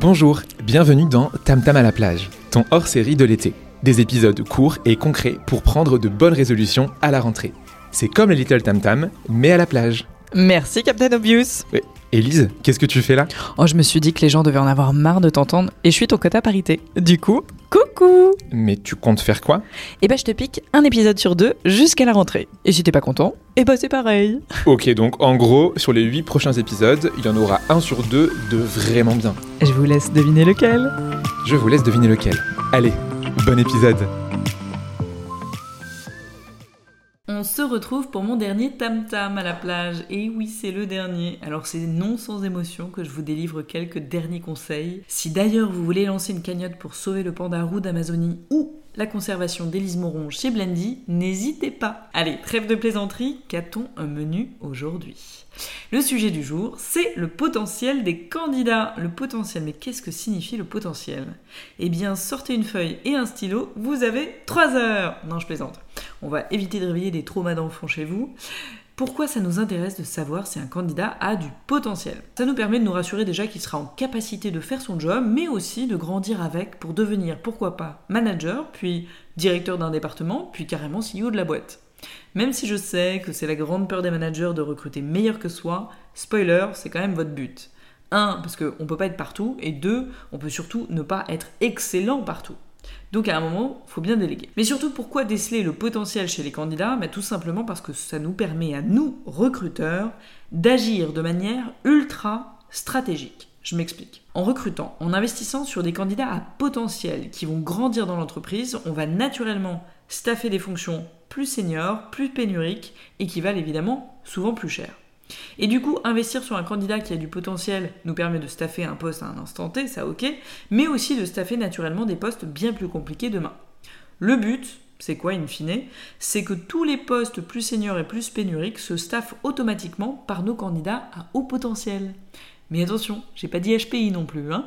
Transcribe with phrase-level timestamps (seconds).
[0.00, 3.52] Bonjour, bienvenue dans Tam Tam à la plage, ton hors-série de l'été.
[3.82, 7.52] Des épisodes courts et concrets pour prendre de bonnes résolutions à la rentrée.
[7.90, 10.06] C'est comme les Little Tam Tam, mais à la plage.
[10.34, 11.64] Merci Captain Obvious.
[12.12, 14.58] Élise, qu'est-ce que tu fais là Oh, je me suis dit que les gens devaient
[14.58, 16.80] en avoir marre de t'entendre et je suis ton quota parité.
[16.96, 19.62] Du coup, coucou Mais tu comptes faire quoi
[20.02, 22.48] Eh ben, je te pique un épisode sur deux jusqu'à la rentrée.
[22.64, 24.40] Et si t'es pas content, eh ben c'est pareil.
[24.66, 28.02] Ok, donc en gros, sur les 8 prochains épisodes, il y en aura un sur
[28.02, 29.34] deux de vraiment bien.
[29.62, 30.90] Je vous laisse deviner lequel.
[31.46, 32.34] Je vous laisse deviner lequel.
[32.72, 32.92] Allez,
[33.46, 33.98] bon épisode
[37.40, 40.04] On se retrouve pour mon dernier tam tam à la plage.
[40.10, 41.38] Et oui, c'est le dernier.
[41.40, 45.02] Alors c'est non sans émotion que je vous délivre quelques derniers conseils.
[45.08, 49.06] Si d'ailleurs vous voulez lancer une cagnotte pour sauver le panda roux d'Amazonie ou la
[49.06, 52.08] conservation d'Élise Moron chez Blendy, n'hésitez pas.
[52.12, 55.44] Allez, trêve de plaisanterie, qu'a-t-on un menu aujourd'hui?
[55.92, 58.94] Le sujet du jour, c'est le potentiel des candidats.
[58.96, 61.26] Le potentiel, mais qu'est-ce que signifie le potentiel?
[61.78, 65.80] Eh bien, sortez une feuille et un stylo, vous avez 3 heures Non, je plaisante.
[66.22, 68.34] On va éviter de réveiller des traumas d'enfants chez vous.
[69.00, 72.18] Pourquoi ça nous intéresse de savoir si un candidat a du potentiel?
[72.36, 75.24] Ça nous permet de nous rassurer déjà qu'il sera en capacité de faire son job,
[75.26, 80.66] mais aussi de grandir avec pour devenir, pourquoi pas, manager, puis directeur d'un département, puis
[80.66, 81.80] carrément CEO de la boîte.
[82.34, 85.48] Même si je sais que c'est la grande peur des managers de recruter meilleur que
[85.48, 87.70] soi, spoiler, c'est quand même votre but.
[88.10, 91.24] Un, parce qu'on ne peut pas être partout, et deux, on peut surtout ne pas
[91.28, 92.56] être excellent partout.
[93.12, 94.50] Donc à un moment, il faut bien déléguer.
[94.56, 96.96] Mais surtout, pourquoi déceler le potentiel chez les candidats?
[97.00, 100.12] Mais Tout simplement parce que ça nous permet à nous, recruteurs,
[100.52, 103.48] d'agir de manière ultra stratégique.
[103.62, 104.22] Je m'explique.
[104.34, 108.92] En recrutant, en investissant sur des candidats à potentiel qui vont grandir dans l'entreprise, on
[108.92, 114.68] va naturellement staffer des fonctions plus seniors, plus pénuriques et qui valent évidemment souvent plus
[114.68, 114.99] cher.
[115.58, 118.84] Et du coup, investir sur un candidat qui a du potentiel nous permet de staffer
[118.84, 120.24] un poste à un instant T, ça ok,
[120.70, 123.52] mais aussi de staffer naturellement des postes bien plus compliqués demain.
[124.18, 125.82] Le but, c'est quoi in fine?
[126.18, 130.54] C'est que tous les postes plus seniors et plus pénuriques se staffent automatiquement par nos
[130.54, 132.14] candidats à haut potentiel.
[132.70, 134.66] Mais attention, j'ai pas dit HPI non plus, hein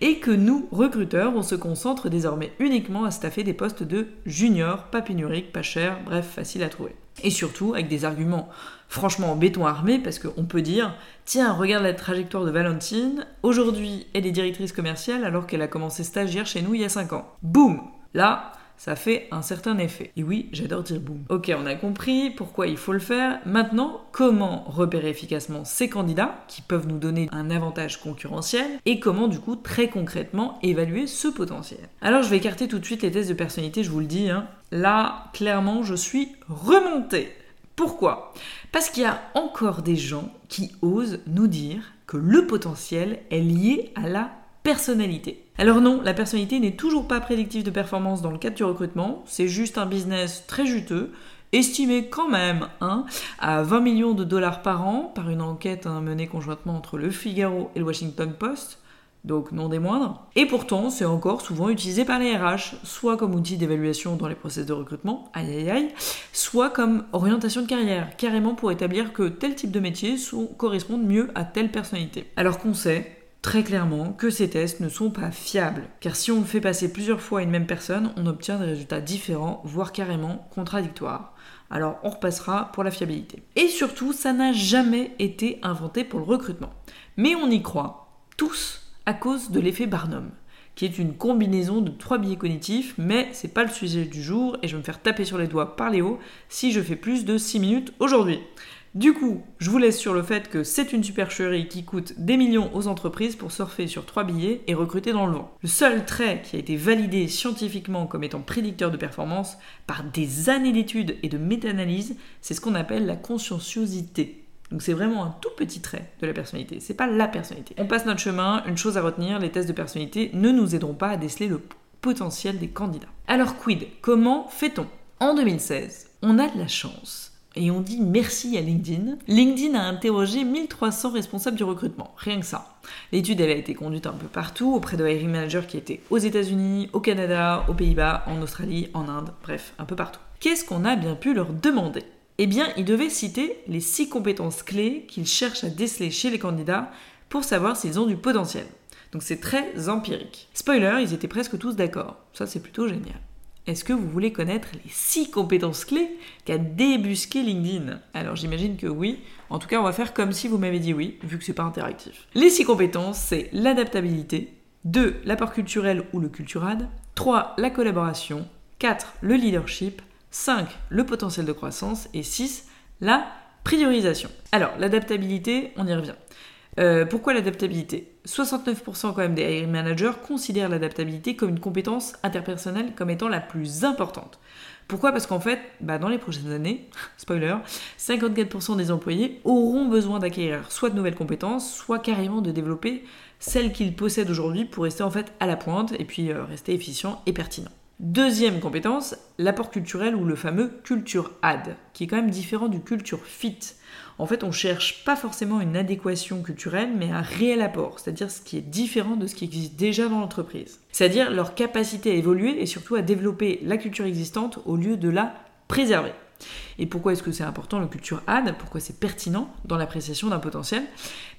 [0.00, 4.84] Et que nous, recruteurs, on se concentre désormais uniquement à staffer des postes de junior,
[4.84, 6.96] pas pénuriques, pas chers, bref, facile à trouver.
[7.22, 8.48] Et surtout avec des arguments
[8.88, 14.06] franchement en béton armé, parce qu'on peut dire tiens, regarde la trajectoire de Valentine, aujourd'hui
[14.14, 17.12] elle est directrice commerciale alors qu'elle a commencé stagiaire chez nous il y a 5
[17.12, 17.36] ans.
[17.42, 17.80] Boum
[18.12, 20.10] Là, ça fait un certain effet.
[20.16, 21.22] Et oui, j'adore dire boum.
[21.28, 23.38] Ok, on a compris pourquoi il faut le faire.
[23.44, 29.28] Maintenant, comment repérer efficacement ces candidats qui peuvent nous donner un avantage concurrentiel et comment
[29.28, 31.90] du coup très concrètement évaluer ce potentiel?
[32.00, 34.30] Alors je vais écarter tout de suite les tests de personnalité, je vous le dis.
[34.30, 34.46] Hein.
[34.72, 37.36] Là, clairement, je suis remontée.
[37.76, 38.32] Pourquoi?
[38.72, 43.40] Parce qu'il y a encore des gens qui osent nous dire que le potentiel est
[43.40, 44.30] lié à la
[44.62, 45.44] personnalité.
[45.60, 49.22] Alors non, la personnalité n'est toujours pas prédictive de performance dans le cadre du recrutement,
[49.26, 51.12] c'est juste un business très juteux,
[51.52, 53.04] estimé quand même hein,
[53.38, 57.10] à 20 millions de dollars par an par une enquête hein, menée conjointement entre le
[57.10, 58.78] Figaro et le Washington Post,
[59.24, 60.26] donc non des moindres.
[60.34, 64.36] Et pourtant, c'est encore souvent utilisé par les RH, soit comme outil d'évaluation dans les
[64.36, 65.88] process de recrutement, aïe aïe aïe,
[66.32, 71.04] soit comme orientation de carrière, carrément pour établir que tel type de métier sont, correspondent
[71.04, 72.30] mieux à telle personnalité.
[72.36, 75.88] Alors qu'on sait, très clairement que ces tests ne sont pas fiables.
[76.00, 79.62] Car si on fait passer plusieurs fois une même personne, on obtient des résultats différents,
[79.64, 81.34] voire carrément contradictoires.
[81.70, 83.42] Alors on repassera pour la fiabilité.
[83.56, 86.70] Et surtout, ça n'a jamais été inventé pour le recrutement.
[87.16, 90.30] Mais on y croit, tous, à cause de l'effet Barnum
[90.80, 94.56] qui est une combinaison de trois biais cognitifs, mais c'est pas le sujet du jour
[94.62, 96.18] et je vais me faire taper sur les doigts par Léo
[96.48, 98.38] si je fais plus de 6 minutes aujourd'hui.
[98.94, 102.38] Du coup, je vous laisse sur le fait que c'est une supercherie qui coûte des
[102.38, 105.54] millions aux entreprises pour surfer sur trois billets et recruter dans le vent.
[105.60, 110.48] Le seul trait qui a été validé scientifiquement comme étant prédicteur de performance par des
[110.48, 114.46] années d'études et de méta-analyses, c'est ce qu'on appelle la conscienciosité.
[114.70, 117.74] Donc c'est vraiment un tout petit trait de la personnalité, c'est pas la personnalité.
[117.78, 120.94] On passe notre chemin, une chose à retenir, les tests de personnalité ne nous aideront
[120.94, 121.60] pas à déceler le
[122.00, 123.08] potentiel des candidats.
[123.26, 123.86] Alors quid?
[124.00, 124.86] Comment fait-on?
[125.18, 129.16] En 2016, on a de la chance et on dit merci à LinkedIn.
[129.26, 132.78] LinkedIn a interrogé 1300 responsables du recrutement, rien que ça.
[133.10, 136.18] L'étude elle a été conduite un peu partout auprès de hiring managers qui étaient aux
[136.18, 140.20] États-Unis, au Canada, aux Pays-Bas, en Australie, en Inde, bref, un peu partout.
[140.38, 142.04] Qu'est-ce qu'on a bien pu leur demander?
[142.42, 146.38] Eh bien, ils devaient citer les six compétences clés qu'ils cherchent à déceler chez les
[146.38, 146.90] candidats
[147.28, 148.64] pour savoir s'ils ont du potentiel.
[149.12, 150.48] Donc c'est très empirique.
[150.54, 152.16] Spoiler, ils étaient presque tous d'accord.
[152.32, 153.20] Ça c'est plutôt génial.
[153.66, 156.16] est-ce que vous voulez connaître les 6 compétences clés
[156.46, 158.00] qu'a débusqué LinkedIn?
[158.14, 159.20] Alors j'imagine que oui.
[159.50, 161.52] En tout cas, on va faire comme si vous m'avez dit oui, vu que c'est
[161.52, 162.26] pas interactif.
[162.34, 164.54] Les 6 compétences, c'est l'adaptabilité,
[164.86, 165.20] 2.
[165.26, 167.52] l'apport culturel ou le culturad, 3.
[167.58, 168.48] la collaboration,
[168.78, 169.16] 4.
[169.20, 170.00] le leadership,
[170.30, 170.68] 5.
[170.88, 172.66] le potentiel de croissance et 6.
[173.00, 173.26] la
[173.64, 174.30] priorisation.
[174.52, 176.14] Alors, l'adaptabilité, on y revient.
[176.78, 178.12] Euh, pourquoi l'adaptabilité?
[178.26, 183.40] 69% quand même des hiring managers considèrent l'adaptabilité comme une compétence interpersonnelle comme étant la
[183.40, 184.38] plus importante.
[184.86, 185.12] Pourquoi?
[185.12, 187.56] Parce qu'en fait, bah, dans les prochaines années, spoiler,
[187.98, 193.04] 54% des employés auront besoin d'acquérir soit de nouvelles compétences, soit carrément de développer
[193.40, 196.74] celles qu'ils possèdent aujourd'hui pour rester en fait à la pointe et puis euh, rester
[196.74, 197.70] efficient et pertinent.
[198.00, 202.80] Deuxième compétence, l'apport culturel ou le fameux culture add, qui est quand même différent du
[202.80, 203.58] culture fit.
[204.16, 208.40] En fait, on cherche pas forcément une adéquation culturelle, mais un réel apport, c'est-à-dire ce
[208.40, 210.80] qui est différent de ce qui existe déjà dans l'entreprise.
[210.92, 215.10] C'est-à-dire leur capacité à évoluer et surtout à développer la culture existante au lieu de
[215.10, 215.34] la
[215.68, 216.12] préserver.
[216.78, 218.54] Et pourquoi est-ce que c'est important le culture ad?
[218.58, 220.84] Pourquoi c'est pertinent dans l'appréciation d'un potentiel?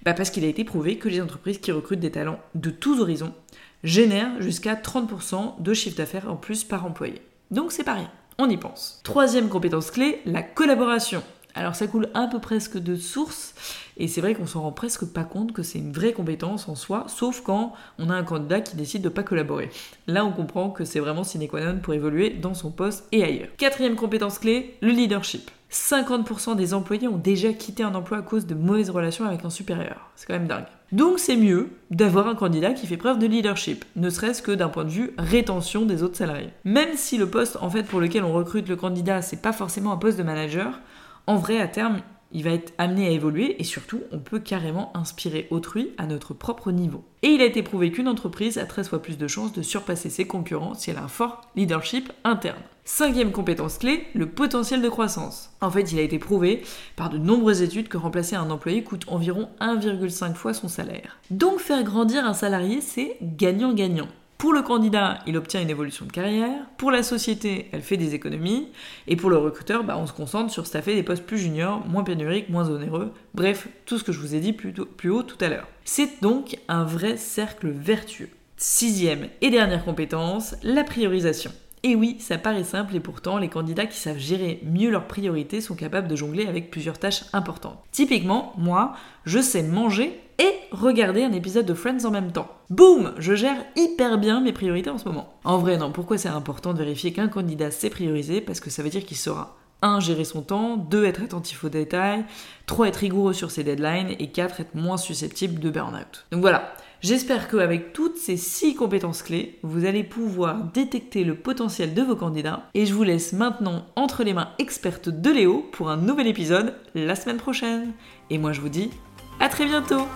[0.04, 3.00] Bah Parce qu'il a été prouvé que les entreprises qui recrutent des talents de tous
[3.00, 3.34] horizons
[3.84, 7.22] génèrent jusqu'à 30% de chiffre d'affaires en plus par employé.
[7.52, 9.00] Donc c'est pas rien, on y pense.
[9.04, 11.24] Troisième compétence clé, la collaboration.
[11.54, 13.54] Alors ça coule un peu presque de source,
[13.98, 16.76] et c'est vrai qu'on s'en rend presque pas compte que c'est une vraie compétence en
[16.76, 19.70] soi, sauf quand on a un candidat qui décide de pas collaborer.
[20.08, 23.24] Là on comprend que c'est vraiment sine qua non pour évoluer dans son poste et
[23.24, 23.50] ailleurs.
[23.58, 25.52] Quatrième compétence clé, le leadership.
[25.72, 29.50] 50% des employés ont déjà quitté un emploi à cause de mauvaises relations avec un
[29.50, 30.12] supérieur.
[30.16, 30.66] C'est quand même dingue.
[30.92, 34.68] Donc c'est mieux d'avoir un candidat qui fait preuve de leadership, ne serait-ce que d'un
[34.68, 36.50] point de vue rétention des autres salariés.
[36.66, 39.94] Même si le poste en fait pour lequel on recrute le candidat, c'est pas forcément
[39.94, 40.80] un poste de manager,
[41.28, 42.02] en vrai, à terme,
[42.34, 46.34] il va être amené à évoluer et surtout, on peut carrément inspirer autrui à notre
[46.34, 47.04] propre niveau.
[47.24, 50.10] Et il a été prouvé qu'une entreprise a 13 fois plus de chances de surpasser
[50.10, 52.62] ses concurrents si elle a un fort leadership interne.
[52.84, 55.52] Cinquième compétence clé, le potentiel de croissance.
[55.62, 56.64] En fait, il a été prouvé
[56.96, 61.18] par de nombreuses études que remplacer un employé coûte environ 1,5 fois son salaire.
[61.30, 64.08] Donc faire grandir un salarié, c'est gagnant-gagnant.
[64.42, 66.66] Pour le candidat, il obtient une évolution de carrière.
[66.78, 68.70] Pour la société, elle fait des économies.
[69.06, 72.04] Et pour le recruteur, bah, on se concentre sur staffer des postes plus juniors, moins
[72.04, 73.14] pénuriques, moins onéreux.
[73.36, 75.68] Bref, tout ce que je vous ai dit plus, plus haut tout à l'heure.
[75.86, 78.30] C'est donc un vrai cercle vertueux.
[78.58, 81.52] Sixième et dernière compétence, la priorisation.
[81.84, 85.62] Et oui, ça paraît simple et pourtant, les candidats qui savent gérer mieux leurs priorités
[85.62, 87.84] sont capables de jongler avec plusieurs tâches importantes.
[87.92, 88.94] Typiquement, moi,
[89.26, 92.50] je sais manger et regarder un épisode de Friends en même temps.
[92.72, 95.32] Boum Je gère hyper bien mes priorités en ce moment.
[95.44, 98.82] En vrai, non, pourquoi c'est important de vérifier qu'un candidat sait prioriser Parce que ça
[98.82, 100.00] veut dire qu'il saura 1.
[100.00, 101.06] Gérer son temps, 2.
[101.06, 102.26] Être attentif aux détails,
[102.66, 102.88] 3.
[102.88, 104.62] Être rigoureux sur ses deadlines et 4.
[104.62, 106.26] Être moins susceptible de burn-out.
[106.32, 111.94] Donc voilà, j'espère qu'avec toutes ces 6 compétences clés, vous allez pouvoir détecter le potentiel
[111.94, 115.92] de vos candidats et je vous laisse maintenant entre les mains expertes de Léo pour
[115.92, 117.92] un nouvel épisode la semaine prochaine.
[118.32, 118.90] Et moi je vous dis
[119.42, 120.08] à très bientôt